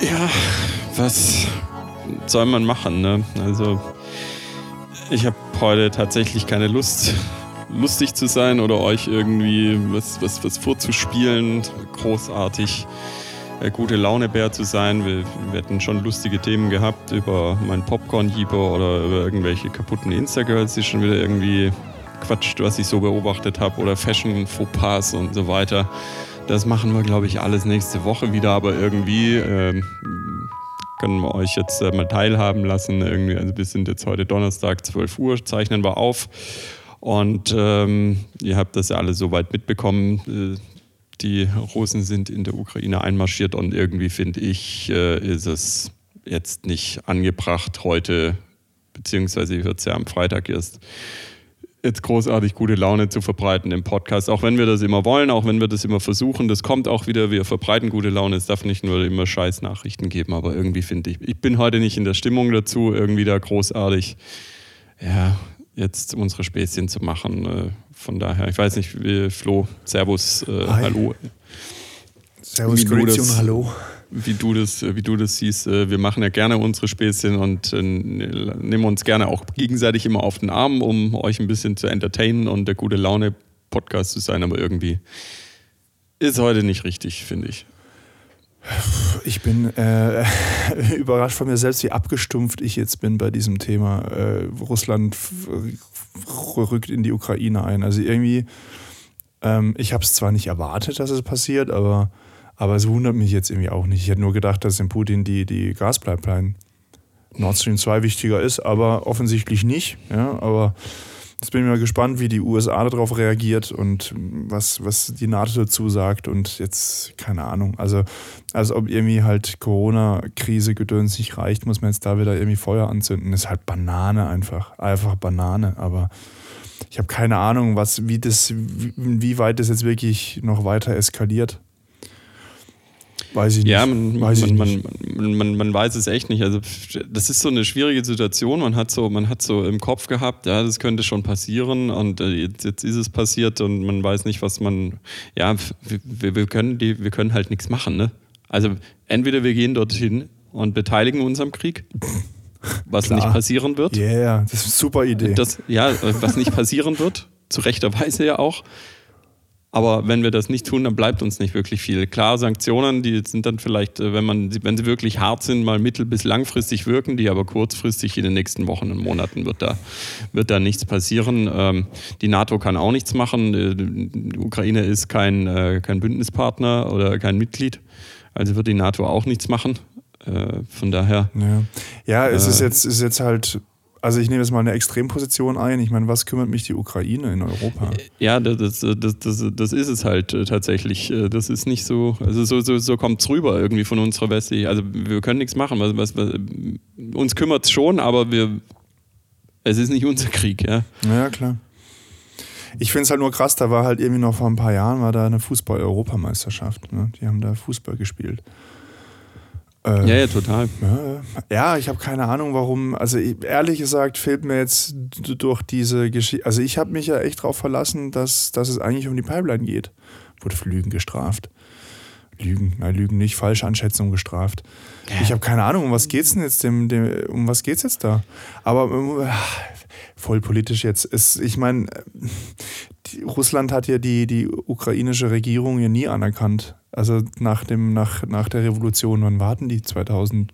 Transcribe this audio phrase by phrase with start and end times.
[0.00, 0.28] Ja,
[0.96, 1.46] was
[2.26, 3.24] soll man machen, ne?
[3.42, 3.80] Also,
[5.10, 7.14] ich habe heute tatsächlich keine Lust,
[7.70, 11.62] lustig zu sein oder euch irgendwie was, was, was vorzuspielen,
[11.92, 12.86] großartig
[13.60, 15.06] äh, gute Launebär zu sein.
[15.06, 20.74] Wir, wir hätten schon lustige Themen gehabt über meinen Popcorn-Jeeper oder über irgendwelche kaputten Instagirls,
[20.74, 21.72] die schon wieder irgendwie
[22.20, 25.88] quatscht, was ich so beobachtet habe oder Fashion-Fauxpas und so weiter.
[26.46, 29.82] Das machen wir, glaube ich, alles nächste Woche wieder, aber irgendwie äh,
[31.00, 33.02] können wir euch jetzt äh, mal teilhaben lassen.
[33.02, 36.28] Irgendwie, also wir sind jetzt heute Donnerstag, 12 Uhr, zeichnen wir auf.
[37.00, 40.56] Und ähm, ihr habt das ja alle soweit mitbekommen.
[40.56, 40.60] Äh,
[41.20, 45.90] die Russen sind in der Ukraine einmarschiert und irgendwie finde ich, äh, ist es
[46.24, 48.36] jetzt nicht angebracht, heute,
[48.92, 50.78] beziehungsweise wird es ja am Freitag erst,
[51.86, 54.28] jetzt großartig gute Laune zu verbreiten im Podcast.
[54.28, 57.06] Auch wenn wir das immer wollen, auch wenn wir das immer versuchen, das kommt auch
[57.06, 58.36] wieder, wir verbreiten gute Laune.
[58.36, 61.78] Es darf nicht nur immer scheiß Nachrichten geben, aber irgendwie finde ich, ich bin heute
[61.78, 64.16] nicht in der Stimmung dazu, irgendwie da großartig,
[65.00, 65.36] ja,
[65.74, 67.46] jetzt unsere Späßchen zu machen.
[67.46, 71.14] Äh, von daher, ich weiß nicht, wie, Flo, Servus, äh, hallo.
[72.42, 73.70] Servus, Grüezi hallo.
[74.10, 77.72] Wie du, das, wie du das siehst, äh, wir machen ja gerne unsere Späßchen und
[77.72, 81.88] äh, nehmen uns gerne auch gegenseitig immer auf den Arm, um euch ein bisschen zu
[81.88, 83.34] entertainen und der gute Laune
[83.70, 85.00] Podcast zu sein, aber irgendwie
[86.18, 87.66] ist heute nicht richtig, finde ich.
[89.24, 90.24] Ich bin äh,
[90.96, 94.00] überrascht von mir selbst, wie abgestumpft ich jetzt bin bei diesem Thema.
[94.00, 95.16] Äh, Russland
[96.56, 97.82] rückt in die Ukraine ein.
[97.82, 98.46] Also irgendwie,
[99.42, 102.10] ähm, ich habe es zwar nicht erwartet, dass es passiert, aber,
[102.56, 104.02] aber es wundert mich jetzt irgendwie auch nicht.
[104.02, 106.54] Ich hätte nur gedacht, dass in Putin die, die Gaspipeline
[107.36, 109.98] Nord Stream 2 wichtiger ist, aber offensichtlich nicht.
[110.10, 110.74] Ja, aber
[111.40, 115.52] Jetzt bin ich mal gespannt, wie die USA darauf reagiert und was, was die NATO
[115.60, 116.28] dazu sagt.
[116.28, 117.74] Und jetzt, keine Ahnung.
[117.76, 118.04] Also,
[118.54, 122.88] als ob irgendwie halt Corona-Krise gedöns nicht reicht, muss man jetzt da wieder irgendwie Feuer
[122.88, 123.32] anzünden.
[123.32, 124.78] Das ist halt Banane einfach.
[124.78, 125.76] Einfach Banane.
[125.76, 126.08] Aber
[126.90, 131.60] ich habe keine Ahnung, was, wie das, wie weit das jetzt wirklich noch weiter eskaliert.
[133.36, 133.72] Weiß ich nicht.
[133.72, 134.82] Ja, man, weiß man, man,
[135.14, 136.42] man, man, man weiß es echt nicht.
[136.42, 136.60] Also
[137.06, 138.60] das ist so eine schwierige Situation.
[138.60, 142.22] Man hat so, man hat so im Kopf gehabt, ja, das könnte schon passieren und
[142.22, 144.94] äh, jetzt, jetzt ist es passiert und man weiß nicht, was man.
[145.36, 147.98] Ja, wir, wir können die, wir können halt nichts machen.
[147.98, 148.10] Ne?
[148.48, 148.70] Also
[149.06, 151.84] entweder wir gehen dorthin und beteiligen uns am Krieg.
[152.86, 153.18] Was Klar.
[153.18, 153.98] nicht passieren wird.
[153.98, 155.34] Ja, yeah, das ist eine super Idee.
[155.34, 158.64] Das, ja, was nicht passieren wird, zu rechter Weise ja auch.
[159.76, 162.06] Aber wenn wir das nicht tun, dann bleibt uns nicht wirklich viel.
[162.06, 165.78] Klar, Sanktionen, die sind dann vielleicht, äh, wenn, man, wenn sie wirklich hart sind, mal
[165.78, 169.76] mittel- bis langfristig wirken, die aber kurzfristig in den nächsten Wochen und Monaten wird da,
[170.32, 171.50] wird da nichts passieren.
[171.52, 171.88] Ähm,
[172.22, 173.52] die NATO kann auch nichts machen.
[173.52, 177.80] Äh, die Ukraine ist kein, äh, kein Bündnispartner oder kein Mitglied.
[178.32, 179.78] Also wird die NATO auch nichts machen.
[180.70, 181.30] Von daher.
[181.34, 181.62] Ja,
[182.06, 183.60] ja es ist, jetzt, ist jetzt halt
[184.06, 185.80] also ich nehme jetzt mal eine Extremposition ein.
[185.80, 187.90] Ich meine, was kümmert mich die Ukraine in Europa?
[188.20, 191.10] Ja, das, das, das, das ist es halt äh, tatsächlich.
[191.10, 194.30] Äh, das ist nicht so, also so, so, so kommt es rüber irgendwie von unserer
[194.30, 194.68] Weste.
[194.68, 195.80] Also wir können nichts machen.
[195.80, 196.34] Was, was, was,
[197.14, 198.60] uns kümmert es schon, aber wir,
[199.64, 200.64] es ist nicht unser Krieg.
[200.64, 201.56] Ja, ja klar.
[202.78, 205.00] Ich finde es halt nur krass, da war halt irgendwie noch vor ein paar Jahren
[205.00, 206.92] war da eine Fußball-Europameisterschaft.
[206.92, 207.10] Ne?
[207.20, 208.44] Die haben da Fußball gespielt.
[209.86, 210.68] Äh, ja, ja, total.
[211.50, 212.94] Ja, ich habe keine Ahnung, warum.
[212.96, 216.44] Also ehrlich gesagt fehlt mir jetzt durch diese Geschichte.
[216.44, 219.64] Also ich habe mich ja echt darauf verlassen, dass, dass es eigentlich um die Pipeline
[219.64, 219.92] geht.
[220.40, 221.50] Wurde für Lügen gestraft.
[222.38, 224.62] Lügen, nein, Lügen nicht, falsche Anschätzung gestraft.
[225.08, 225.20] Ja.
[225.22, 228.04] Ich habe keine Ahnung, um was geht's denn jetzt dem, dem um was geht's jetzt
[228.04, 228.22] da?
[228.64, 229.28] Aber äh,
[230.16, 231.04] voll politisch jetzt.
[231.04, 231.86] Ist, ich meine,
[233.24, 236.74] Russland hat ja die, die ukrainische Regierung ja nie anerkannt.
[236.92, 239.82] Also nach, dem, nach, nach der Revolution, wann warten die?
[239.82, 240.50] 2012,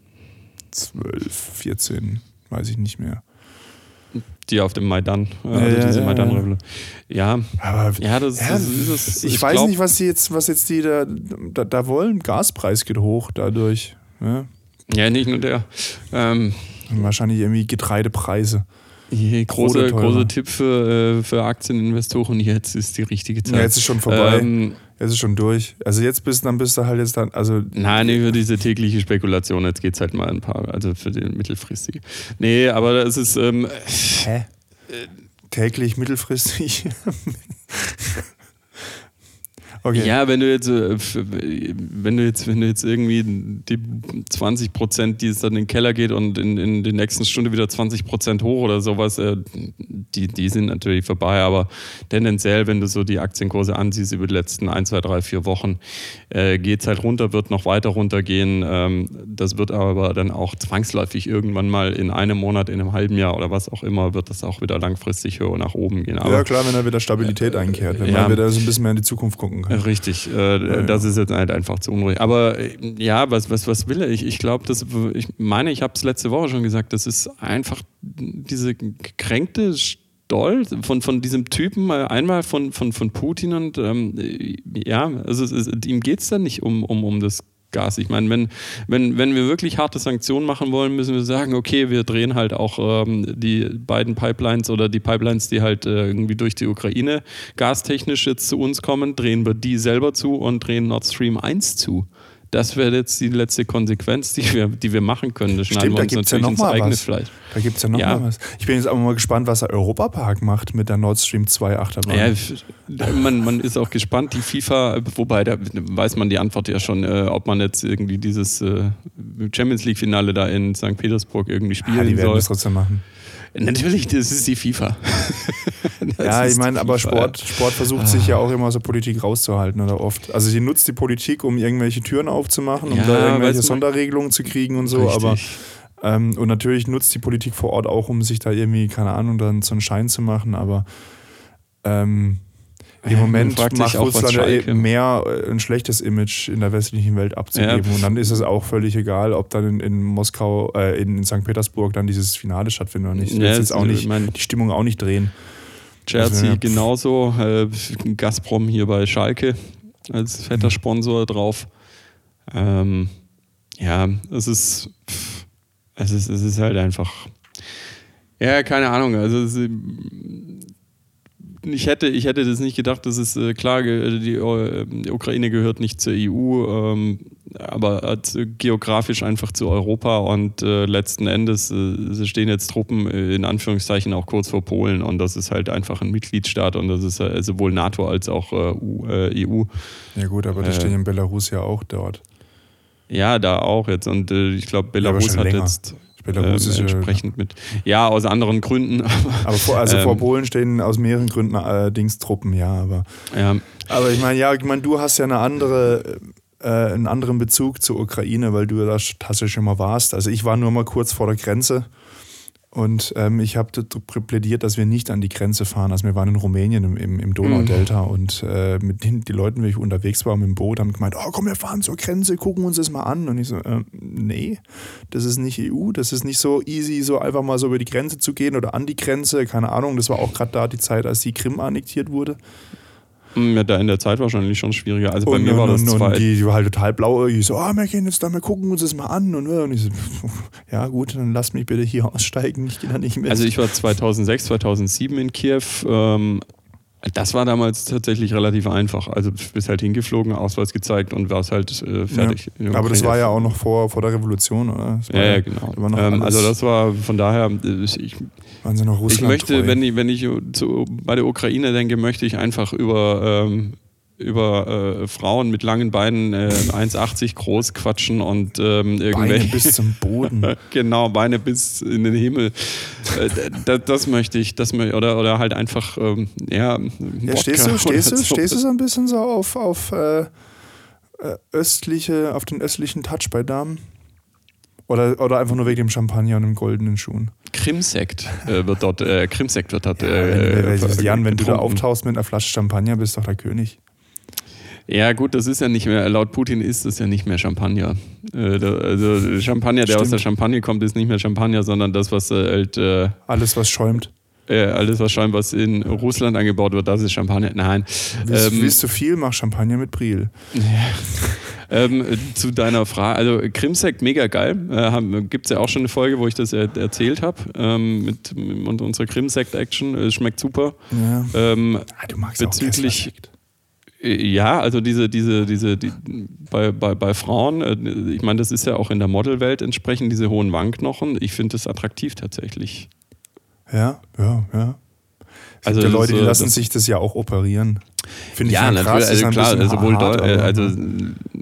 [1.31, 2.21] 14,
[2.51, 3.23] weiß ich nicht mehr.
[4.51, 6.59] Die auf dem Maidan, äh, also ja, diese ja, Maidan-Revolution.
[7.09, 9.25] Ja, aber ja, das, ja, das ist es.
[9.25, 12.19] Ich, ich weiß glaub, nicht, was, jetzt, was jetzt die da, da, da, wollen.
[12.19, 13.97] Gaspreis geht hoch dadurch.
[14.21, 14.45] Ja,
[14.95, 15.65] ja nicht nur der.
[16.13, 16.55] Ähm,
[16.91, 18.67] wahrscheinlich irgendwie Getreidepreise.
[19.47, 23.55] Großer große Tipp für, äh, für Aktieninvestoren, jetzt ist die richtige Zeit.
[23.55, 24.39] Ja, jetzt ist schon vorbei.
[24.39, 24.73] Ähm,
[25.03, 25.75] jetzt ist schon durch.
[25.85, 27.31] Also jetzt bist dann bist du halt jetzt dann.
[27.33, 30.95] Also Nein, nee, für diese tägliche Spekulation, jetzt geht es halt mal ein paar, also
[30.95, 32.01] für den mittelfristige.
[32.39, 33.37] Nee, aber das ist.
[33.37, 33.69] Ähm,
[34.25, 34.37] Hä?
[34.37, 34.45] Äh,
[35.51, 36.85] Täglich, mittelfristig.
[39.85, 40.07] Okay.
[40.07, 43.79] Ja, wenn du jetzt, äh, wenn du jetzt, wenn du jetzt irgendwie die
[44.31, 47.51] 20 Prozent, die es dann in den Keller geht und in, in der nächsten Stunde
[47.51, 49.37] wieder 20 Prozent hoch oder sowas, äh,
[50.15, 51.41] die, die sind natürlich vorbei.
[51.41, 51.69] Aber
[52.09, 55.81] tendenziell, wenn du so die Aktienkurse ansiehst über die letzten 1, 2, 3, 4 Wochen,
[56.31, 58.65] äh, geht es halt runter, wird noch weiter runtergehen.
[58.65, 63.17] Ähm, das wird aber dann auch zwangsläufig irgendwann mal in einem Monat, in einem halben
[63.17, 66.21] Jahr oder was auch immer, wird das auch wieder langfristig höher nach oben gehen.
[66.21, 68.23] Aber ja, klar, wenn da wieder Stabilität einkehrt, wenn ja.
[68.23, 69.72] man wieder so ein bisschen mehr in die Zukunft gucken kann.
[69.75, 72.21] Richtig, äh, das ist jetzt halt einfach zu unruhig.
[72.21, 74.09] Aber äh, ja, was, was, was will er?
[74.09, 77.29] Ich, ich glaube, das ich meine, ich habe es letzte Woche schon gesagt, das ist
[77.41, 84.15] einfach diese gekränkte Stolz von, von diesem Typen, einmal von, von, von Putin und ähm,
[84.19, 87.99] äh, ja, also es ist, ihm geht es dann nicht um, um, um das Gas.
[87.99, 88.49] Ich meine, wenn,
[88.87, 92.53] wenn, wenn wir wirklich harte Sanktionen machen wollen, müssen wir sagen, okay, wir drehen halt
[92.53, 97.23] auch ähm, die beiden Pipelines oder die Pipelines, die halt äh, irgendwie durch die Ukraine
[97.57, 101.77] gastechnisch jetzt zu uns kommen, drehen wir die selber zu und drehen Nord Stream 1
[101.77, 102.07] zu.
[102.53, 105.57] Das wäre jetzt die letzte Konsequenz, die wir, die wir machen können.
[105.57, 107.01] Das Stimmt, da gibt es ja natürlich noch ins mal eigene was.
[107.01, 107.29] Fleisch.
[107.55, 108.19] Da gibt es ja noch Ja.
[108.19, 108.39] mal was.
[108.59, 111.79] Ich bin jetzt aber mal gespannt, was der Europapark macht mit der Nord Stream 2
[111.79, 112.15] Achterbahn.
[112.15, 114.35] Ja, man, man ist auch gespannt.
[114.35, 118.19] Die FIFA, wobei da weiß man die Antwort ja schon, äh, ob man jetzt irgendwie
[118.19, 118.91] dieses äh,
[119.55, 120.99] Champions League-Finale da in St.
[120.99, 122.35] Petersburg irgendwie spielen ja, die werden soll.
[122.37, 123.03] das trotzdem machen.
[123.55, 124.97] Natürlich, das ist die FIFA.
[126.19, 126.99] Ja, ich meine, aber.
[126.99, 130.35] Sport, Sport versucht sich ja auch immer so Politik rauszuhalten oder oft.
[130.35, 134.43] Also sie nutzt die Politik, um irgendwelche Türen aufzumachen, um Ja, da irgendwelche Sonderregelungen zu
[134.43, 135.59] kriegen und so, aber Richtig.
[136.03, 139.39] ähm, und natürlich nutzt die Politik vor Ort auch, um sich da irgendwie, keine Ahnung,
[139.39, 140.85] dann so einen Schein zu machen, aber
[141.85, 142.39] ähm,
[143.05, 146.71] im Ja, Moment sich macht Russland ja eh mehr äh, ein schlechtes Image in der
[146.73, 147.83] westlichen Welt abzugeben.
[147.85, 147.95] Ja.
[147.97, 151.25] Und dann ist es auch völlig egal, ob dann in, in Moskau, äh, in, in
[151.25, 151.43] St.
[151.45, 153.33] Petersburg dann dieses Finale stattfindet oder nicht.
[153.35, 155.33] Ja, jetzt es- auch nicht die Stimmung auch nicht drehen.
[156.07, 156.57] Chelsea Also, ja.
[156.57, 157.69] genauso, äh,
[158.17, 159.55] Gazprom hier bei Schalke
[160.13, 160.71] als fetter Mhm.
[160.71, 161.67] Sponsor drauf.
[162.55, 163.09] Ähm,
[163.79, 164.91] ja, es ist,
[165.95, 167.11] es ist, es ist halt einfach,
[168.41, 169.57] ja, keine Ahnung, also es,
[171.65, 175.11] ich hätte, ich hätte das nicht gedacht, das ist äh, klar, ge- die, äh, die
[175.11, 177.21] Ukraine gehört nicht zur EU, ähm,
[177.59, 178.03] aber
[178.35, 183.45] äh, geografisch einfach zu Europa und äh, letzten Endes äh, stehen jetzt Truppen äh, in
[183.45, 187.21] Anführungszeichen auch kurz vor Polen und das ist halt einfach ein Mitgliedstaat und das ist
[187.21, 189.65] äh, sowohl NATO als auch äh, äh, EU.
[190.17, 190.73] Ja gut, aber die Äh.
[190.75, 192.23] stehen in Belarus ja auch dort.
[193.09, 195.61] Ja, da auch jetzt und äh, ich glaube, Ja, Belarus schon hat länger.
[195.61, 197.55] jetzt Belarus ähm, ist ja- entsprechend mit,
[197.85, 199.03] ja, aus anderen Gründen,
[199.45, 200.19] aber vor, also vor Ähm.
[200.19, 203.05] Polen stehen aus mehreren Gründen allerdings Truppen, ja, aber.
[203.37, 203.57] ja,
[203.89, 206.19] Aber ich meine, ja, ich meine, du hast ja eine andere,
[206.61, 210.15] äh, einen anderen Bezug zur Ukraine, weil du da tatsächlich schon mal warst.
[210.15, 211.87] Also ich war nur mal kurz vor der Grenze
[212.75, 213.71] und ähm, ich habe
[214.27, 215.93] plädiert, dass wir nicht an die Grenze fahren.
[215.93, 219.63] Also wir waren in Rumänien im, im, im Donaudelta und äh, mit den die Leuten,
[219.63, 222.37] wie ich unterwegs war mit dem Boot, haben gemeint, oh komm, wir fahren zur Grenze,
[222.37, 223.29] gucken uns das mal an.
[223.29, 224.59] Und ich so, äh, nee,
[225.11, 227.85] das ist nicht EU, das ist nicht so easy, so einfach mal so über die
[227.85, 229.97] Grenze zu gehen oder an die Grenze, keine Ahnung.
[229.97, 232.39] Das war auch gerade da die Zeit, als die Krim annektiert wurde.
[233.37, 235.13] Ja, da in der Zeit wahrscheinlich schon schwieriger.
[235.13, 237.27] Also bei und, mir war das und, zwar und die, die war halt total blau.
[237.27, 239.35] Ich so, ah, wir gehen jetzt da, wir gucken uns das mal an.
[239.35, 239.91] Und, und ich so,
[240.71, 242.67] ja gut, dann lass mich bitte hier aussteigen.
[242.67, 243.31] Ich gehe da nicht mit.
[243.31, 245.63] Also ich war 2006, 2007 in Kiew.
[245.87, 246.41] Ähm,
[247.15, 249.09] das war damals tatsächlich relativ einfach.
[249.09, 252.51] Also du bist halt hingeflogen, Ausweis gezeigt und warst halt äh, fertig.
[252.59, 255.01] der Aber das war ja auch noch vor, vor der Revolution, oder?
[255.13, 255.75] Ja, ja, genau.
[255.99, 258.17] Ähm, also das war von daher, äh, ich,
[258.63, 259.67] waren sie noch Russland ich möchte, treu.
[259.67, 263.75] wenn ich, wenn ich zu, bei der Ukraine denke, möchte ich einfach über, ähm,
[264.23, 269.49] über äh, Frauen mit langen Beinen, äh, 1,80 groß quatschen und ähm, Beine irgendwelche.
[269.53, 270.57] bis zum Boden.
[270.71, 272.53] Genau, Beine bis in den Himmel.
[273.19, 276.79] Äh, das, das möchte ich, das mö- oder, oder halt einfach, ähm, ja.
[277.21, 278.25] Ja, stehst du, stehst du, so.
[278.25, 280.27] stehst du so ein bisschen so auf, auf äh, äh,
[281.53, 283.79] östliche, auf den östlichen Touch bei Damen?
[284.89, 287.31] Oder, oder einfach nur wegen dem Champagner und den goldenen Schuhen?
[287.53, 290.03] Krimsekt äh, wird dort, äh, Krimsekt wird dort.
[290.03, 293.37] wenn, Äh, wenn, Jan, wenn du da auftauchst mit einer Flasche Champagner, bist doch der
[293.37, 293.79] König.
[294.89, 297.95] Ja, gut, das ist ja nicht mehr, laut Putin ist das ja nicht mehr Champagner.
[298.35, 300.13] Äh, also Champagner, der aus Stimmt.
[300.13, 303.69] der Champagne kommt, ist nicht mehr Champagner, sondern das, was äh, halt, äh, Alles, was
[303.71, 304.11] schäumt.
[304.49, 307.53] äh, alles, was scheinbar was in Russland angebaut wird, das ist Champagner.
[307.55, 307.85] Nein.
[308.27, 310.31] Willst, Ähm, willst du viel, mach Champagner mit Briel.
[311.75, 314.59] Ähm, zu deiner Frage, also Krimsekt mega geil.
[314.71, 318.05] Äh, Gibt es ja auch schon eine Folge, wo ich das er erzählt habe ähm,
[318.05, 319.95] mit, mit unserer Krimsekt-Action.
[319.95, 320.75] Es schmeckt super.
[320.91, 321.25] Ja.
[321.35, 323.32] Ähm, Ah, du magst bezüglich- auch äh,
[324.03, 325.93] ja, also diese, diese, diese, die,
[326.51, 330.11] bei, bei, bei Frauen, äh, ich meine, das ist ja auch in der Modelwelt entsprechend,
[330.11, 331.19] diese hohen Wangenknochen.
[331.21, 332.89] Ich finde das attraktiv tatsächlich.
[333.73, 334.79] Ja, ja, ja.
[335.61, 337.79] Es Also gibt ja Leute, die lassen das- sich das ja auch operieren.
[338.35, 339.09] Finde ich ja, schon natürlich, krass.
[339.09, 340.69] also ist ein klar, sowohl hart, Deu- äh, also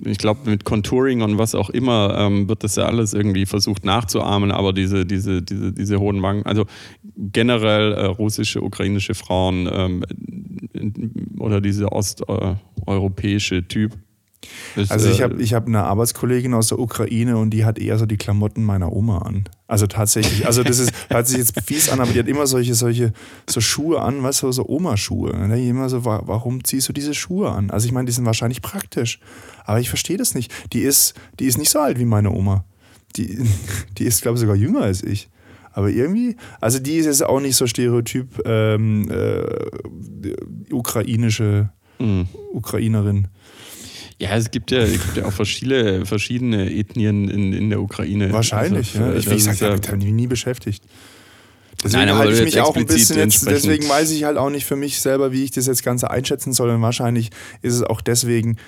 [0.04, 3.84] ich glaube mit Contouring und was auch immer ähm, wird das ja alles irgendwie versucht
[3.84, 6.66] nachzuahmen, aber diese, diese, diese, diese hohen Wangen, also
[7.16, 10.04] generell äh, russische, ukrainische Frauen ähm,
[10.72, 13.92] in- oder dieser osteuropäische Typ.
[14.76, 17.78] Ist, Also ich äh, habe ich hab eine Arbeitskollegin aus der Ukraine und die hat
[17.78, 19.44] eher so die Klamotten meiner Oma an.
[19.66, 20.46] Also tatsächlich.
[20.46, 23.12] Also das ist, hört sich jetzt fies an, aber die hat immer solche, solche
[23.48, 25.32] so Schuhe an, weißt du, so Oma-Schuhe.
[25.32, 27.70] Und dann denk ich immer so, wa- warum ziehst du diese Schuhe an?
[27.70, 29.20] Also ich meine, die sind wahrscheinlich praktisch.
[29.64, 30.52] Aber ich verstehe das nicht.
[30.72, 32.64] Die ist, die ist nicht so alt wie meine Oma.
[33.16, 33.38] Die,
[33.98, 35.28] die ist, glaube ich, sogar jünger als ich.
[35.72, 40.34] Aber irgendwie, also die ist jetzt auch nicht so stereotyp ähm, äh,
[40.72, 41.70] ukrainische
[42.00, 42.26] mh.
[42.52, 43.28] Ukrainerin.
[44.20, 48.30] Ja, es gibt ja, es gibt ja auch verschiedene, verschiedene Ethnien in, in der Ukraine.
[48.32, 49.14] Wahrscheinlich, Also, ja.
[49.14, 50.82] äh, Ich, wie gesagt, ja- damit habe ich mich nie beschäftigt.
[51.82, 54.66] Deswegen Nein, halte ich mich auch ein bisschen jetzt, deswegen weiß ich halt auch nicht
[54.66, 56.68] für mich selber, wie ich das jetzt Ganze einschätzen soll.
[56.68, 57.30] Und wahrscheinlich
[57.62, 58.58] ist es auch deswegen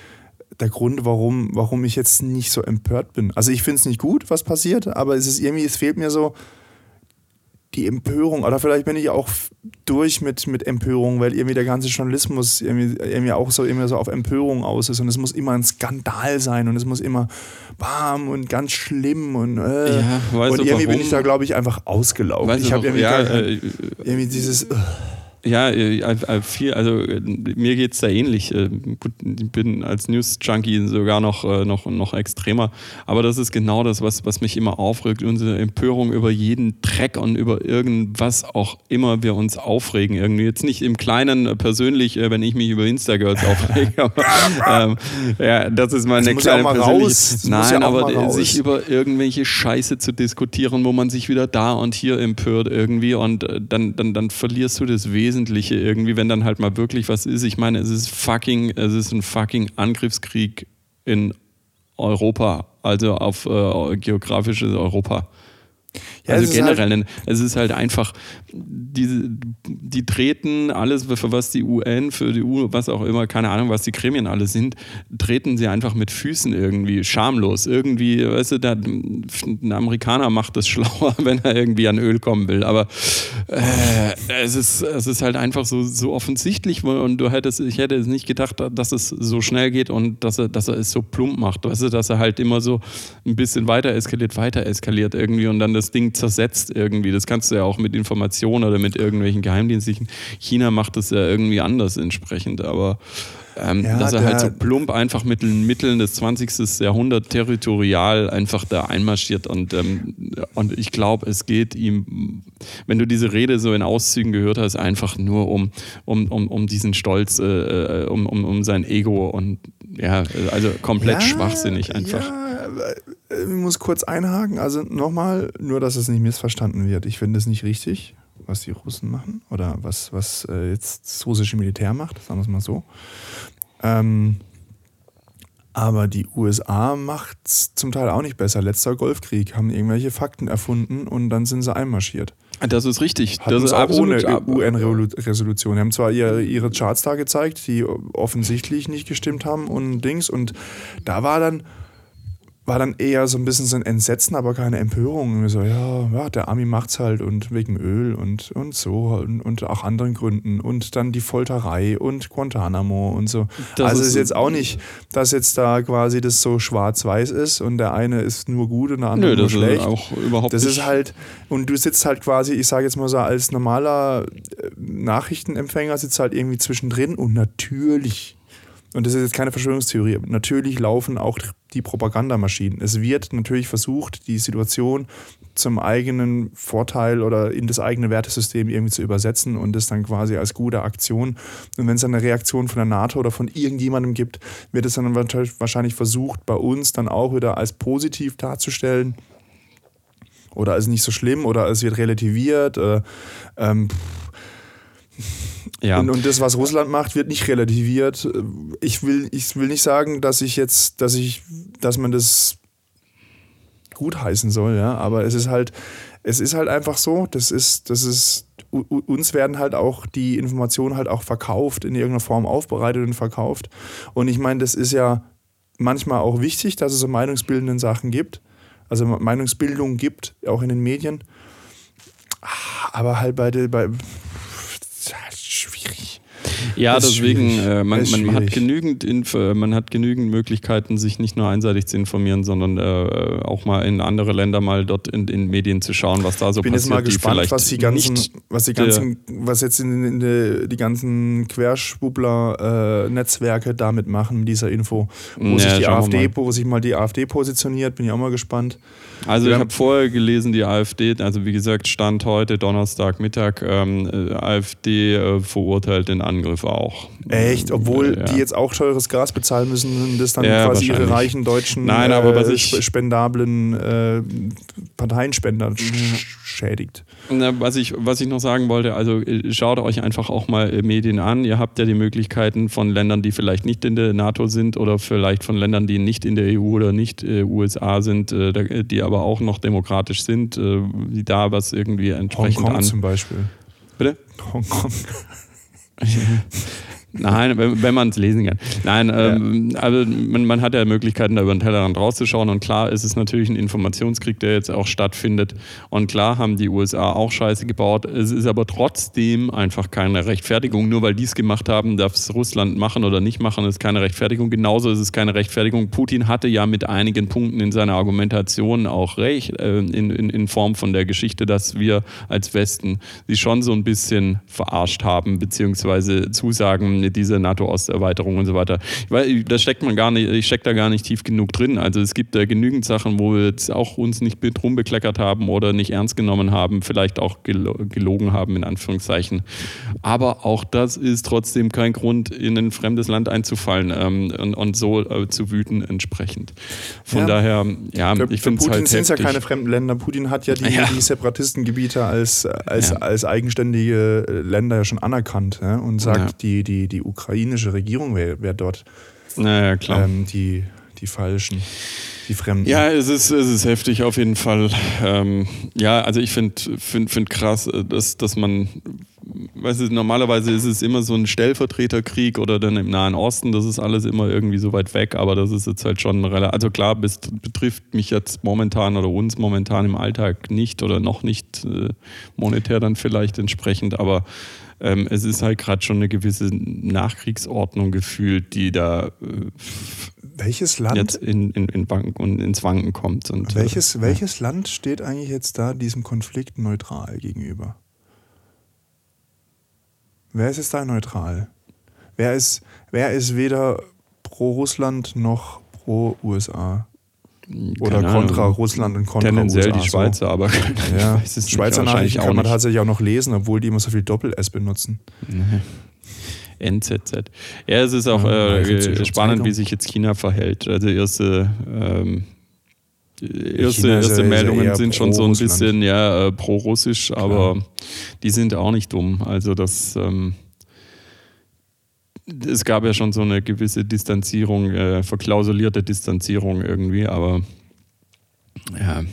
[0.59, 3.31] der Grund, warum, warum ich jetzt nicht so empört bin.
[3.35, 6.09] Also ich finde es nicht gut, was passiert, aber es ist irgendwie, es fehlt mir
[6.09, 6.33] so
[7.75, 8.43] die Empörung.
[8.43, 9.27] Oder vielleicht bin ich auch
[9.85, 13.97] durch mit, mit Empörung, weil irgendwie der ganze Journalismus irgendwie, irgendwie auch so immer so
[13.97, 17.27] auf Empörung aus ist und es muss immer ein Skandal sein und es muss immer
[17.77, 21.01] bam und ganz schlimm und äh, Ja, und irgendwie bin warum?
[21.01, 22.47] ich da, glaube ich, einfach ausgelaugt.
[22.47, 23.59] Weißt ich habe irgendwie, ja, kein- äh,
[24.03, 24.63] irgendwie dieses.
[24.63, 24.75] äh,
[25.45, 28.53] Ja, äh, viel, also äh, mir geht's da ähnlich.
[28.53, 28.69] Äh,
[29.23, 32.71] ich bin als News-Junkie sogar noch, noch, noch extremer.
[33.05, 35.21] Aber das ist genau das, was, was mich immer aufregt.
[35.21, 40.15] Unsere Empörung über jeden Dreck und über irgendwas auch immer wir uns aufregen.
[40.15, 44.03] Irgendwie jetzt nicht im Kleinen persönlich, wenn ich mich über Instagirls aufrege.
[44.03, 44.23] aber,
[44.69, 44.97] ähm,
[45.39, 47.49] ja, das ist meine Das ja kleine mal persönliche.
[47.49, 51.95] Nein, ja aber sich über irgendwelche Scheiße zu diskutieren, wo man sich wieder da und
[51.95, 56.59] hier empört irgendwie und dann, dann, dann verlierst du das Wesentliche irgendwie, wenn dann halt
[56.59, 57.41] mal wirklich was ist.
[57.41, 60.67] Ich meine, es ist fucking, es ist ein fucking Angriffskrieg
[61.05, 61.33] in
[61.97, 65.27] Europa, also auf äh, geografisches Europa.
[66.25, 68.13] Ja, also es halt- generell, denn es ist halt einfach,
[68.53, 69.29] diese,
[69.67, 73.69] die treten alles, für was die UN, für die EU, was auch immer, keine Ahnung,
[73.69, 74.75] was die Gremien alle sind,
[75.17, 77.65] treten sie einfach mit Füßen irgendwie, schamlos.
[77.65, 82.47] Irgendwie, weißt du, da, ein Amerikaner macht das schlauer, wenn er irgendwie an Öl kommen
[82.47, 82.63] will.
[82.63, 82.87] Aber
[83.47, 84.13] äh,
[84.43, 88.07] es, ist, es ist halt einfach so, so offensichtlich und du hättest, ich hätte es
[88.07, 91.37] nicht gedacht, dass es so schnell geht und dass er, dass er es so plump
[91.37, 91.65] macht.
[91.65, 92.79] Weißt du, dass er halt immer so
[93.25, 97.11] ein bisschen weiter eskaliert, weiter eskaliert irgendwie und dann das Ding zersetzt irgendwie.
[97.11, 100.07] Das kannst du ja auch mit Informationen oder mit irgendwelchen Geheimdienstlichen.
[100.39, 102.99] China macht das ja irgendwie anders entsprechend, aber
[103.55, 106.79] ähm, Ja, dass er halt so plump einfach mit den Mitteln des 20.
[106.79, 110.15] Jahrhunderts territorial einfach da einmarschiert und, ähm,
[110.53, 112.43] und ich glaube, es geht ihm,
[112.87, 115.71] wenn du diese Rede so in Auszügen gehört hast, einfach nur um,
[116.05, 119.59] um, um, um diesen Stolz, äh, äh, um, um, um sein Ego und
[119.95, 122.27] ja, also komplett Ja, schwachsinnig einfach.
[122.27, 122.67] Ja,
[123.41, 124.59] ich muss kurz einhaken.
[124.59, 127.05] Also nochmal, nur dass es nicht missverstanden wird.
[127.05, 131.25] Ich finde es nicht richtig, was die Russen machen oder was, was äh, jetzt das
[131.25, 132.83] russische Militär macht, sagen wir es mal so.
[133.81, 134.37] Ähm,
[135.73, 138.61] aber die USA macht es zum Teil auch nicht besser.
[138.61, 142.33] Letzter Golfkrieg haben irgendwelche Fakten erfunden und dann sind sie einmarschiert.
[142.59, 143.39] Das ist richtig.
[143.39, 145.75] Hatten das ist auch ohne UN-Resolution.
[145.75, 150.29] Die haben zwar ihre, ihre Charts da gezeigt, die offensichtlich nicht gestimmt haben und Dings.
[150.29, 150.53] Und
[151.03, 151.63] da war dann,
[152.65, 155.33] war dann eher so ein bisschen so ein Entsetzen, aber keine Empörung.
[155.33, 159.07] Und wir so, ja, ja, der Army macht's halt und wegen Öl und, und so
[159.21, 160.61] und, und auch anderen Gründen.
[160.61, 163.47] Und dann die Folterei und Guantanamo und so.
[163.75, 164.79] Das also ist- ist jetzt auch nicht,
[165.11, 169.01] dass jetzt da quasi das so schwarz-weiß ist und der eine ist nur gut und
[169.01, 169.81] der andere Nö, nur schlecht.
[169.81, 170.77] ist auch überhaupt Das nicht.
[170.77, 171.13] ist halt,
[171.49, 174.25] und du sitzt halt quasi, ich sage jetzt mal so, als normaler
[174.57, 178.37] äh, Nachrichtenempfänger sitzt halt irgendwie zwischendrin und natürlich,
[178.93, 181.37] und das ist jetzt keine Verschwörungstheorie, natürlich laufen auch
[181.73, 182.81] die Propagandamaschinen.
[182.81, 185.07] Es wird natürlich versucht, die Situation
[185.55, 190.37] zum eigenen Vorteil oder in das eigene Wertesystem irgendwie zu übersetzen und das dann quasi
[190.37, 191.37] als gute Aktion.
[191.77, 194.39] Und wenn es dann eine Reaktion von der NATO oder von irgendjemandem gibt,
[194.71, 199.15] wird es dann wahrscheinlich versucht, bei uns dann auch wieder als positiv darzustellen
[200.55, 202.77] oder als nicht so schlimm oder es wird relativiert.
[202.77, 203.01] Äh,
[203.57, 203.87] ähm,
[205.81, 205.99] ja.
[205.99, 208.27] und, und das, was Russland macht, wird nicht relativiert.
[208.81, 211.43] Ich will, ich will nicht sagen, dass ich jetzt, dass ich,
[211.79, 212.57] dass man das
[213.93, 215.71] gut heißen soll, ja, aber es ist halt,
[216.23, 220.95] es ist halt einfach so, das ist, das ist, uns werden halt auch die Informationen
[220.95, 223.69] halt auch verkauft, in irgendeiner Form aufbereitet und verkauft.
[224.13, 225.23] Und ich meine, das ist ja
[225.77, 228.41] manchmal auch wichtig, dass es so meinungsbildenden Sachen gibt,
[228.89, 231.23] also Meinungsbildung gibt, auch in den Medien.
[232.91, 233.89] Aber halt bei, bei
[235.05, 236.21] ist halt schwierig.
[236.75, 241.47] Ja, deswegen, äh, man, man hat genügend Inf man hat genügend Möglichkeiten, sich nicht nur
[241.47, 245.81] einseitig zu informieren, sondern äh, auch mal in andere Länder mal dort in, in Medien
[245.81, 246.65] zu schauen, was da so passiert.
[246.65, 248.19] Ich bin jetzt mal gespannt, was die ganzen,
[248.49, 254.49] was die ganzen, was jetzt in, in die, die ganzen Querschwubbler-Netzwerke äh, damit machen mit
[254.49, 255.07] dieser Info,
[255.37, 258.31] wo ja, sich die AfD, wo sich mal die AfD positioniert, bin ich auch mal
[258.31, 258.77] gespannt.
[259.27, 264.09] Also ich habe vorher gelesen, die AfD, also wie gesagt, Stand heute, Donnerstag, Mittag, ähm,
[264.11, 267.09] äh, AfD äh, verurteilt den Angriff auch.
[267.29, 267.71] Echt?
[267.71, 268.23] Obwohl ja.
[268.25, 272.11] die jetzt auch teures Gas bezahlen müssen das dann ja, quasi ihre reichen deutschen Nein,
[272.11, 274.21] aber was äh, ich, spendablen äh,
[274.97, 275.75] Parteienspender mhm.
[276.43, 277.03] schädigt.
[277.29, 280.81] Was ich, was ich noch sagen wollte, also äh, schaut euch einfach auch mal äh,
[280.81, 281.45] Medien an.
[281.45, 284.99] Ihr habt ja die Möglichkeiten von Ländern, die vielleicht nicht in der NATO sind oder
[284.99, 289.01] vielleicht von Ländern, die nicht in der EU oder nicht äh, USA sind, äh, die
[289.01, 292.83] aber auch noch demokratisch sind, äh, die da was irgendwie entsprechend Hongkong an.
[292.83, 293.45] zum Beispiel.
[293.97, 294.17] Bitte?
[294.53, 294.91] Hongkong.
[297.15, 298.57] Nein, wenn, wenn man es lesen kann.
[298.83, 299.79] Nein, ähm, ja.
[299.79, 302.49] also man, man, hat ja Möglichkeiten, da über den Tellerrand rauszuschauen.
[302.49, 305.53] Und klar ist es natürlich ein Informationskrieg, der jetzt auch stattfindet.
[305.91, 308.05] Und klar haben die USA auch Scheiße gebaut.
[308.05, 310.89] Es ist aber trotzdem einfach keine Rechtfertigung.
[310.89, 314.01] Nur weil die es gemacht haben, darf es Russland machen oder nicht machen, ist keine
[314.01, 314.49] Rechtfertigung.
[314.49, 315.89] Genauso ist es keine Rechtfertigung.
[315.91, 320.47] Putin hatte ja mit einigen Punkten in seiner Argumentation auch recht, äh, in, in, in
[320.47, 325.37] Form von der Geschichte, dass wir als Westen sie schon so ein bisschen verarscht haben,
[325.37, 328.79] beziehungsweise Zusagen diese NATO-Osterweiterung und so weiter.
[329.09, 331.77] Weil da steckt man gar nicht, ich stecke da gar nicht tief genug drin.
[331.77, 335.49] Also es gibt da genügend Sachen, wo wir jetzt auch uns nicht mit rumbekleckert haben
[335.49, 339.41] oder nicht ernst genommen haben, vielleicht auch gelogen haben, in Anführungszeichen.
[340.01, 344.75] Aber auch das ist trotzdem kein Grund, in ein fremdes Land einzufallen ähm, und, und,
[344.75, 346.53] so äh, zu wüten entsprechend.
[347.03, 347.25] Von ja.
[347.27, 349.95] daher, ja, für, ich finde es halt sind ja keine fremden Länder.
[349.95, 350.85] Putin hat ja die, ja.
[350.85, 352.97] die Separatistengebiete als, als, ja.
[352.97, 358.53] als eigenständige Länder ja schon anerkannt und sagt, die, die, die ukrainische Regierung wäre wär
[358.53, 358.85] dort
[359.35, 360.05] naja, klar.
[360.05, 360.63] Ähm, die,
[360.99, 361.61] die falschen,
[362.29, 362.69] die Fremden.
[362.69, 364.69] Ja, es ist, es ist heftig auf jeden Fall.
[365.03, 368.69] Ähm, ja, also ich finde find, find krass, äh, dass, dass man,
[369.55, 373.65] weißt du, normalerweise ist es immer so ein Stellvertreterkrieg oder dann im Nahen Osten, das
[373.65, 376.69] ist alles immer irgendwie so weit weg, aber das ist jetzt halt schon relativ, also
[376.69, 381.65] klar, bist, betrifft mich jetzt momentan oder uns momentan im Alltag nicht oder noch nicht
[381.65, 381.89] äh,
[382.35, 384.23] monetär dann vielleicht entsprechend, aber
[384.83, 389.49] ähm, es ist halt gerade schon eine gewisse Nachkriegsordnung gefühlt, die da äh,
[390.21, 393.31] welches Land jetzt in, in, in Wanken und ins Wanken kommt.
[393.31, 397.77] Und, welches, äh, welches Land steht eigentlich jetzt da diesem Konflikt neutral gegenüber?
[400.33, 401.49] Wer ist jetzt da neutral?
[402.17, 403.81] Wer ist, wer ist weder
[404.21, 406.87] pro Russland noch pro USA?
[407.79, 408.55] Oder Keine kontra Ahnung.
[408.55, 409.79] Russland und kontra Tendenziell USA.
[409.79, 410.49] die Schweizer, aber
[410.97, 411.21] ja.
[411.47, 414.99] Schweizer Nachrichten kann man tatsächlich auch noch lesen, obwohl die immer so viel Doppel-S benutzen.
[415.27, 415.59] Nee.
[416.59, 417.31] NZZ.
[417.67, 420.67] Ja, es ist auch ja, äh, spannend, wie sich jetzt China verhält.
[420.67, 422.23] Also erste, ähm,
[423.21, 427.57] erste, erste Meldungen sind schon so ein bisschen ja, äh, pro-russisch, aber
[428.23, 429.21] die sind auch nicht dumm.
[429.23, 430.35] Also das ähm,
[432.25, 437.41] es gab ja schon so eine gewisse Distanzierung, äh, verklausulierte Distanzierung irgendwie, aber
[438.79, 439.03] ja,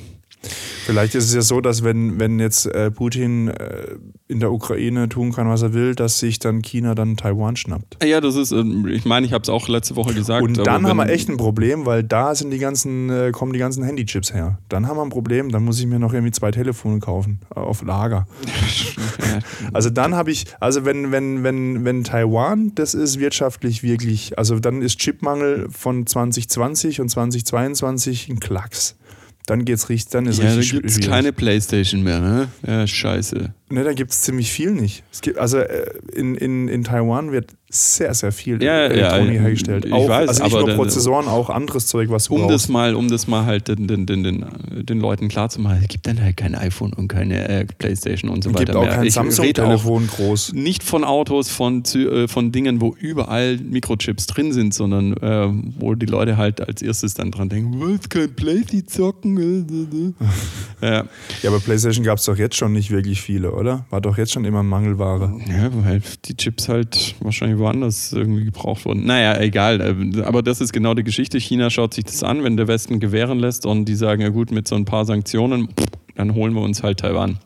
[0.91, 3.95] Vielleicht ist es ja so, dass wenn, wenn jetzt äh, Putin äh,
[4.27, 8.05] in der Ukraine tun kann, was er will, dass sich dann China dann Taiwan schnappt.
[8.05, 10.43] Ja, das ist, ähm, ich meine, ich habe es auch letzte Woche gesagt.
[10.43, 13.61] Und dann haben wir echt ein Problem, weil da sind die ganzen, äh, kommen die
[13.61, 14.59] ganzen Handychips her.
[14.69, 17.61] Dann haben wir ein Problem, dann muss ich mir noch irgendwie zwei Telefone kaufen äh,
[17.61, 18.27] auf Lager.
[19.73, 24.59] also dann habe ich, also wenn, wenn, wenn, wenn Taiwan, das ist wirtschaftlich wirklich, also
[24.59, 28.97] dann ist Chipmangel von 2020 und 2022 ein Klacks
[29.47, 30.73] dann geht's richtig, dann ist ja, richtig.
[30.73, 32.49] Ja, dann gibt's keine Playstation mehr, ne?
[32.67, 33.55] Ja, scheiße.
[33.73, 35.05] Ne, da gibt es ziemlich viel nicht.
[35.13, 39.41] Es gibt, also äh, in, in, in Taiwan wird sehr, sehr viel ja, Elektronik ja,
[39.43, 39.85] hergestellt.
[39.85, 42.69] Ich auch, weiß, also nicht aber nur Prozessoren, auch anderes Zeug, was du um Das
[42.69, 46.21] mal, um das mal halt den, den, den, den, den Leuten klarzumachen, es gibt dann
[46.21, 48.63] halt kein iPhone und keine äh, Playstation und so weiter.
[48.63, 50.53] Es gibt auch kein Samsung-Telefon groß.
[50.55, 55.95] Nicht von Autos, von, äh, von Dingen, wo überall Mikrochips drin sind, sondern äh, wo
[55.95, 60.17] die Leute halt als erstes dann dran denken, was, kein Playstation zocken?
[60.83, 61.05] ja.
[61.43, 63.60] ja, aber Playstation gab es doch jetzt schon nicht wirklich viele, oder?
[63.91, 65.33] War doch jetzt schon immer Mangelware.
[65.47, 69.05] Ja, weil die Chips halt wahrscheinlich woanders irgendwie gebraucht wurden.
[69.05, 69.81] Naja, egal.
[69.81, 71.39] Äh, aber das ist genau die Geschichte.
[71.39, 74.51] China schaut sich das an, wenn der Westen gewähren lässt und die sagen, ja gut,
[74.51, 75.69] mit so ein paar Sanktionen,
[76.17, 77.39] dann holen wir uns halt Taiwan.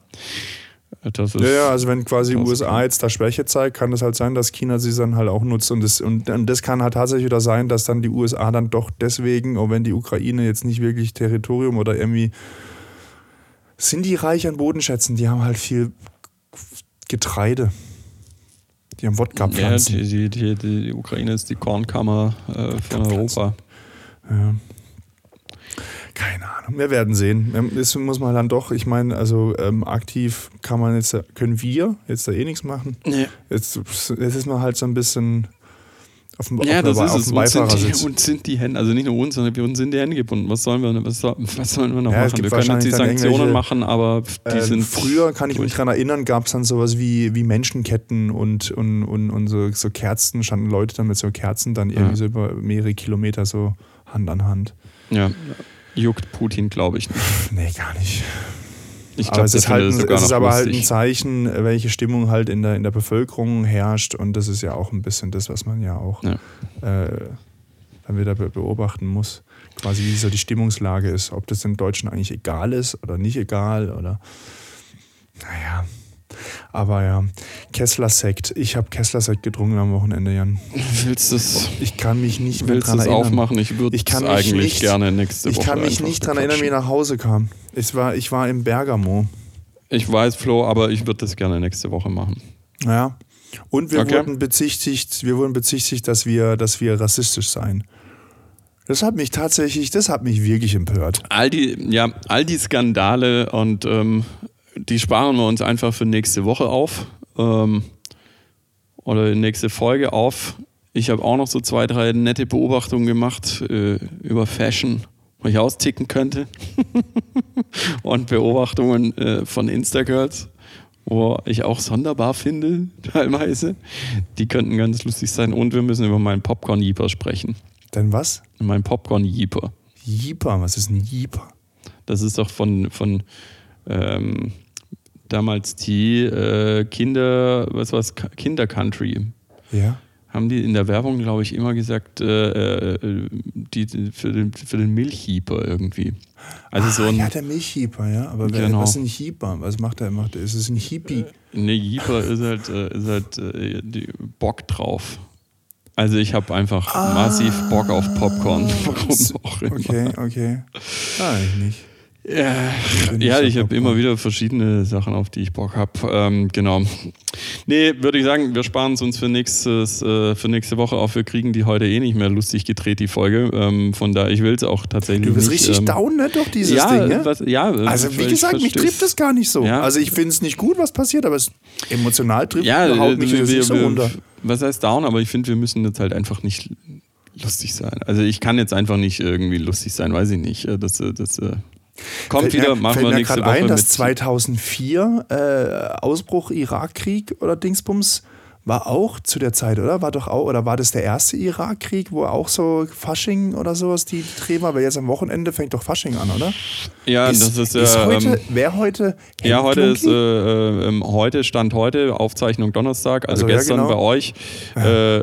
[1.03, 4.35] Ist, ja, ja, also wenn quasi USA jetzt da Schwäche zeigt, kann es halt sein,
[4.35, 5.71] dass China sie dann halt auch nutzt.
[5.71, 8.71] Und das, und, und das kann halt tatsächlich wieder sein, dass dann die USA dann
[8.71, 12.31] doch deswegen, auch wenn die Ukraine jetzt nicht wirklich Territorium oder irgendwie
[13.77, 15.93] sind die reich an Bodenschätzen, die haben halt viel
[17.09, 17.73] Getreide.
[19.01, 23.55] Die haben Wodka Ja, die, die, die, die Ukraine ist die Kornkammer äh, von Europa.
[24.31, 24.55] Ja.
[26.15, 27.73] Keine Ahnung, wir werden sehen.
[27.75, 31.97] Das muss man dann doch, ich meine, also ähm, aktiv kann man jetzt, können wir
[32.07, 32.97] jetzt da eh nichts machen.
[33.05, 33.27] Nee.
[33.51, 35.49] Jetzt, jetzt ist man halt so ein bisschen
[36.39, 37.33] auf dem, Ja, auf das ist es.
[37.33, 39.93] Uns sind, die, uns sind die Hände, also nicht nur uns, sondern wir uns sind
[39.93, 40.49] die Hände gebunden.
[40.49, 42.43] Was sollen wir, was, was sollen wir noch Ja, machen?
[42.43, 44.83] Wir können jetzt die Sanktionen machen, aber die Ähm, sind.
[44.85, 49.05] früher kann ich mich dran erinnern, gab es dann sowas wie, wie Menschenketten und, und,
[49.05, 52.17] und, und so, so Kerzen, standen Leute dann mit so Kerzen dann irgendwie Ja.
[52.17, 53.75] so über mehrere Kilometer so
[54.07, 54.75] Hand an Hand.
[55.11, 55.31] Ja,
[55.95, 57.21] juckt Putin, glaube ich nicht.
[57.53, 58.23] Nee, gar nicht.
[59.17, 60.83] Ich aber glaube, es ist, halt, es ist aber halt ein.
[60.83, 64.15] Zeichen, welche Stimmung halt in der, in der Bevölkerung herrscht.
[64.15, 66.39] Und das ist ja auch ein bisschen das, was man ja auch Ja.
[66.83, 67.29] äh,
[68.07, 69.43] dann wieder be beobachten muss.
[69.81, 71.33] Quasi wie so die Stimmungslage ist.
[71.33, 74.21] Ob das den Deutschen eigentlich egal ist oder nicht egal oder.
[75.43, 75.85] Naja.
[76.73, 77.25] Aber ja,
[77.73, 78.53] Kessler-Sekt.
[78.57, 80.59] Ich habe Kessler-Sekt getrunken am Wochenende, Jan.
[81.05, 83.17] Willst du es Ich kann mich nicht mehr willst dran erinnern.
[83.17, 83.59] aufmachen?
[83.59, 86.61] Ich würde Ich es eigentlich nicht- gerne nächste Ich Woche kann mich nicht dran erinnern,
[86.61, 87.49] wie ich nach Hause kam.
[87.73, 89.27] Ich war, ich war im Bergamo.
[89.89, 92.41] Ich weiß, Flo, aber ich würde das gerne nächste Woche machen.
[92.85, 93.17] Ja.
[93.71, 94.17] Und wir Okay.
[94.17, 97.85] wurden bezichtigt, wir wurden bezichtigt, dass wir, dass wir rassistisch seien.
[98.87, 101.23] Das hat mich tatsächlich, das hat mich wirklich empört.
[101.31, 104.25] All die, ja, all die Skandale und ähm,
[104.89, 107.07] die sparen wir uns einfach für nächste Woche auf.
[107.37, 107.83] Ähm,
[108.97, 110.57] oder nächste Folge auf.
[110.93, 115.03] Ich habe auch noch so zwei, drei nette Beobachtungen gemacht äh, über Fashion,
[115.41, 116.47] wo ich austicken könnte.
[118.03, 120.49] und Beobachtungen äh, von Instagirls,
[121.05, 123.77] wo ich auch sonderbar finde, teilweise.
[124.39, 125.53] Die könnten ganz lustig sein.
[125.53, 127.57] Und wir müssen über meinen Popcorn-Jeeper sprechen.
[127.95, 128.43] Denn was?
[128.59, 129.73] Mein Popcorn-Jeeper.
[130.05, 131.49] Jeeper, was ist ein Jeeper?
[132.07, 133.23] Das ist doch von, von
[133.87, 134.53] ähm,
[135.35, 139.27] damals die äh, Kinder, was war's, Ka- Kinder-Country.
[139.73, 139.99] Ja.
[140.29, 144.77] Haben die in der Werbung, glaube ich, immer gesagt, äh, äh, die, für, den, für
[144.79, 146.15] den Milchhieper irgendwie.
[146.71, 148.29] Also so ah, ein ja, der Milchhieper, ja.
[148.31, 148.81] Aber wer, Genau.
[148.81, 149.57] was ist ein Hieper?
[149.61, 150.11] Was macht er?
[150.11, 150.43] Macht er?
[150.43, 151.25] Ist es ein Hippie?
[151.53, 155.19] ne, Jeeper ist halt, äh, ist halt äh, die Bock drauf.
[155.97, 158.69] Also ich habe einfach massiv Bock auf Popcorn.
[158.85, 159.77] Warum auch immer.
[159.77, 160.63] Okay, okay.
[161.21, 161.79] Ah, ich nicht.
[162.27, 162.73] Ja,
[163.11, 165.91] bin ja nicht ich habe immer wieder verschiedene Sachen, auf die ich Bock habe.
[166.11, 166.81] Ähm, genau.
[167.67, 171.15] Nee, würde ich sagen, wir sparen es uns für, nächstes, äh, für nächste Woche auf.
[171.17, 173.51] Wir kriegen die heute eh nicht mehr lustig gedreht, die Folge.
[173.53, 175.61] Ähm, von daher, ich will es auch tatsächlich Du bist nicht.
[175.69, 176.31] richtig ähm, down, ne?
[176.33, 177.25] Doch, dieses ja, Ding, ne?
[177.25, 177.71] was, ja.
[177.71, 179.65] Also, wie gesagt, mich trifft es gar nicht so.
[179.65, 179.83] Ja.
[179.83, 181.51] Also, ich finde es nicht gut, was passiert, aber es
[181.91, 184.11] emotional trifft Ja, haut mich wir, wir, nicht so runter.
[184.43, 186.71] was heißt down, aber ich finde, wir müssen jetzt halt einfach nicht
[187.43, 187.99] lustig sein.
[188.07, 190.65] Also ich kann jetzt einfach nicht irgendwie lustig sein, weiß ich nicht.
[190.67, 191.53] Äh, Das, äh, das äh,
[192.29, 193.91] kommt Fällt wieder, mir, machen fällt wir mir nächste gerade Woche ein, dass mit.
[193.91, 198.23] 2004 äh, Ausbruch Irakkrieg oder Dingsbums
[198.65, 200.01] war auch zu der Zeit, oder?
[200.01, 204.07] War doch auch, oder war das der erste Irakkrieg, wo auch so Fasching oder sowas
[204.07, 206.53] die Thema, weil jetzt am Wochenende fängt doch Fasching an, oder?
[207.05, 207.83] ja, das ist ja.
[207.83, 209.17] ist heute, ähm, wer heute?
[209.43, 213.77] Ja, heute ist äh, äh, ähm, heute, Stand heute, Aufzeichnung Donnerstag, also Also, ja, gestern
[213.79, 213.89] genau.
[213.89, 214.35] bei euch.
[214.77, 215.23] Äh,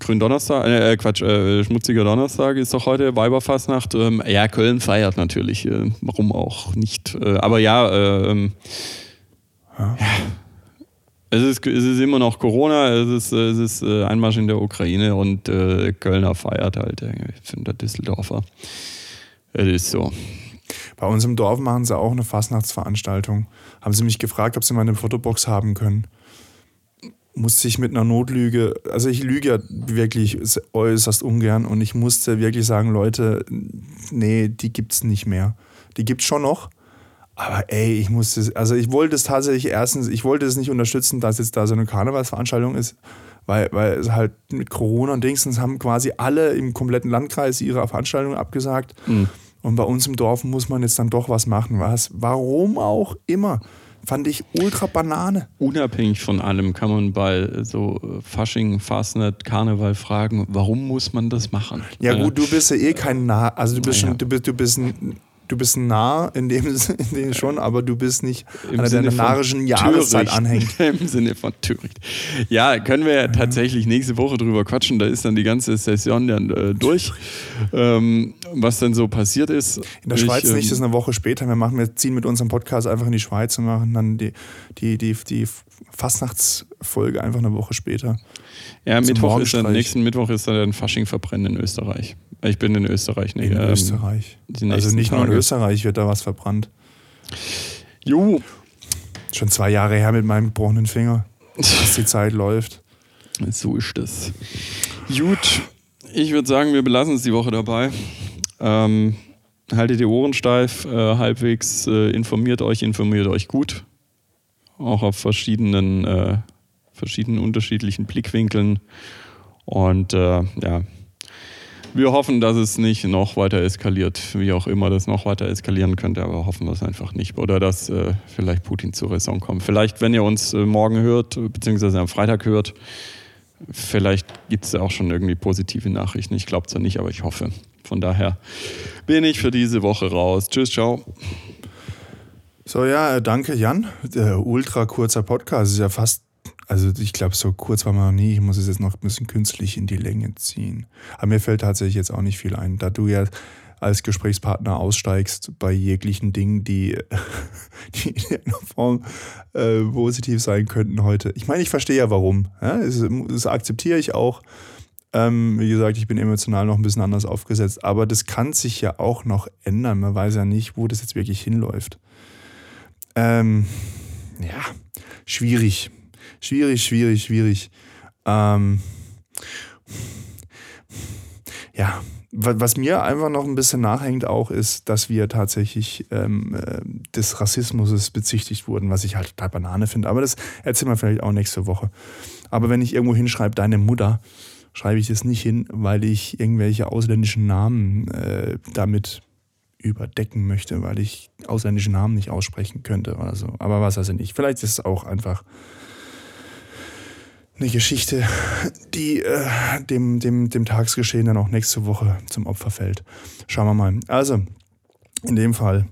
[0.00, 3.94] Gründonnerstag, äh, Quatsch, äh, schmutziger Donnerstag ist doch heute, Weiberfastnacht.
[3.94, 7.14] Ähm, ja, Köln feiert natürlich, äh, warum auch nicht.
[7.14, 8.52] Äh, aber ja, äh, ähm,
[9.78, 9.96] Ja.
[11.30, 14.46] Es ist, es ist immer noch Corona, es ist, äh, es ist äh, Einmarsch in
[14.46, 18.42] der Ukraine und äh, Kölner feiert halt, äh, ich finde der Düsseldorfer.
[19.52, 20.12] Es ist so.
[20.96, 23.46] Bei uns im Dorf machen sie auch eine Fastnachtsveranstaltung.
[23.80, 26.06] Haben sie mich gefragt, ob sie mal eine Fotobox haben können.
[27.36, 30.38] Musste ich mit einer Notlüge, also ich lüge ja wirklich
[30.72, 33.44] äußerst ungern und ich musste wirklich sagen, Leute,
[34.10, 35.56] nee, die gibt's nicht mehr.
[35.96, 36.70] Die gibt's schon noch,
[37.34, 41.20] aber ey, ich musste, also ich wollte es tatsächlich erstens, ich wollte es nicht unterstützen,
[41.20, 42.96] dass jetzt da so eine Karnevalsveranstaltung ist,
[43.46, 47.86] weil, weil es halt mit Corona und Dingsens haben quasi alle im kompletten Landkreis ihre
[47.88, 48.94] Veranstaltung abgesagt.
[49.06, 49.28] Mhm.
[49.62, 51.80] Und bei uns im Dorf muss man jetzt dann doch was machen.
[51.80, 52.10] Was?
[52.12, 53.60] Warum auch immer.
[54.06, 55.48] Fand ich ultra Banane.
[55.58, 61.30] Unabhängig von allem kann man bei so äh, Fasching, Fastnet, Karneval fragen, warum muss man
[61.30, 61.82] das machen?
[62.00, 63.48] Ja, Äh, gut, du bist ja eh kein Nah.
[63.48, 64.08] Also du bist Ja.
[64.08, 65.16] schon, du bist, du bist ein.
[65.48, 66.66] Du bist nah in dem,
[66.98, 70.68] in dem schon, aber du bist nicht im an der Sinne von narischen Jahreszeit anhängt.
[70.80, 71.98] Im Sinne von töricht.
[72.48, 74.98] Ja, können wir ja tatsächlich nächste Woche drüber quatschen.
[74.98, 77.12] Da ist dann die ganze Session dann äh, durch.
[77.72, 79.78] Ähm, was dann so passiert ist.
[80.02, 81.46] In der Ich, Schweiz nicht, ähm, das ist eine Woche später.
[81.46, 84.32] Wir, machen, wir ziehen mit unserem Podcast einfach in die Schweiz und machen dann die,
[84.78, 85.46] die, die, die
[86.84, 88.16] Fastnachtsfolge einfach eine Woche später.
[88.84, 92.16] Ja, Mittwoch ist dann, nächsten Mittwoch ist dann Fasching verbrennen in Österreich.
[92.42, 93.34] Ich bin in Österreich.
[93.34, 94.38] Nee, In ähm, Österreich.
[94.70, 95.38] Also nicht nur in Tage.
[95.38, 96.68] Österreich wird da was verbrannt.
[98.04, 98.40] Jo,
[99.32, 101.24] Schon zwei Jahre her mit meinem gebrochenen Finger,
[101.56, 102.82] dass die Zeit läuft.
[103.50, 104.32] So ist das.
[105.08, 105.62] Gut,
[106.12, 107.90] ich würde sagen, wir belassen es die Woche dabei.
[108.60, 109.16] Ähm,
[109.74, 113.84] haltet die Ohren steif, äh, halbwegs äh, informiert euch, informiert euch gut.
[114.78, 116.38] Auch auf verschiedenen, äh,
[117.04, 118.78] verschiedenen unterschiedlichen Blickwinkeln.
[119.66, 120.82] Und äh, ja,
[121.92, 125.96] wir hoffen, dass es nicht noch weiter eskaliert, wie auch immer das noch weiter eskalieren
[125.96, 127.36] könnte, aber hoffen wir es einfach nicht.
[127.38, 129.62] Oder dass äh, vielleicht Putin zur Raison kommt.
[129.62, 132.74] Vielleicht, wenn ihr uns äh, morgen hört, beziehungsweise am Freitag hört,
[133.70, 136.34] vielleicht gibt es auch schon irgendwie positive Nachrichten.
[136.34, 137.50] Ich glaube ja nicht, aber ich hoffe.
[137.84, 138.38] Von daher
[139.06, 140.48] bin ich für diese Woche raus.
[140.48, 141.04] Tschüss, ciao.
[142.64, 143.88] So, ja, danke Jan.
[144.02, 146.23] Der ultra kurzer Podcast ist ja fast
[146.66, 148.32] also ich glaube, so kurz war man noch nie.
[148.32, 150.86] Ich muss es jetzt noch ein bisschen künstlich in die Länge ziehen.
[151.16, 152.78] Aber mir fällt tatsächlich jetzt auch nicht viel ein.
[152.78, 153.24] Da du ja
[153.80, 156.96] als Gesprächspartner aussteigst bei jeglichen Dingen, die,
[157.94, 159.04] die in irgendeiner Form
[159.52, 161.32] äh, positiv sein könnten heute.
[161.36, 162.48] Ich meine, ich verstehe ja warum.
[162.62, 162.78] Ja?
[162.78, 164.42] Das, das akzeptiere ich auch.
[165.12, 167.84] Ähm, wie gesagt, ich bin emotional noch ein bisschen anders aufgesetzt.
[167.84, 170.00] Aber das kann sich ja auch noch ändern.
[170.00, 171.98] Man weiß ja nicht, wo das jetzt wirklich hinläuft.
[173.14, 173.66] Ähm,
[174.40, 174.60] ja,
[175.24, 175.90] schwierig.
[176.44, 177.70] Schwierig, schwierig, schwierig.
[178.26, 178.80] Ähm,
[181.72, 182.02] ja,
[182.32, 186.82] was mir einfach noch ein bisschen nachhängt auch ist, dass wir tatsächlich ähm, äh,
[187.16, 190.10] des Rassismus bezichtigt wurden, was ich halt total Banane finde.
[190.10, 191.90] Aber das erzählen wir vielleicht auch nächste Woche.
[192.50, 194.20] Aber wenn ich irgendwo hinschreibe, deine Mutter,
[194.74, 199.22] schreibe ich das nicht hin, weil ich irgendwelche ausländischen Namen äh, damit
[199.78, 203.54] überdecken möchte, weil ich ausländische Namen nicht aussprechen könnte oder so.
[203.60, 204.36] Aber was also nicht.
[204.36, 205.42] Vielleicht ist es auch einfach
[207.58, 208.26] eine Geschichte,
[208.94, 213.04] die äh, dem, dem, dem Tagesgeschehen dann auch nächste Woche zum Opfer fällt.
[213.46, 214.00] Schauen wir mal.
[214.08, 214.42] Also,
[215.22, 215.86] in dem Fall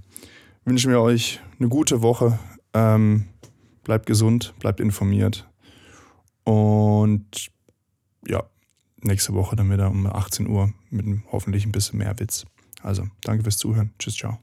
[0.65, 2.39] wünschen wir euch eine gute Woche.
[2.75, 3.29] Ähm,
[3.85, 5.49] bleibt gesund, bleibt informiert.
[6.45, 7.51] Und
[8.27, 8.43] ja,
[9.01, 12.45] nächste Woche dann wieder um 18 Uhr mit hoffentlich ein bisschen mehr Witz.
[12.83, 13.93] Also, danke fürs Zuhören.
[13.99, 14.39] Tschüss, ciao.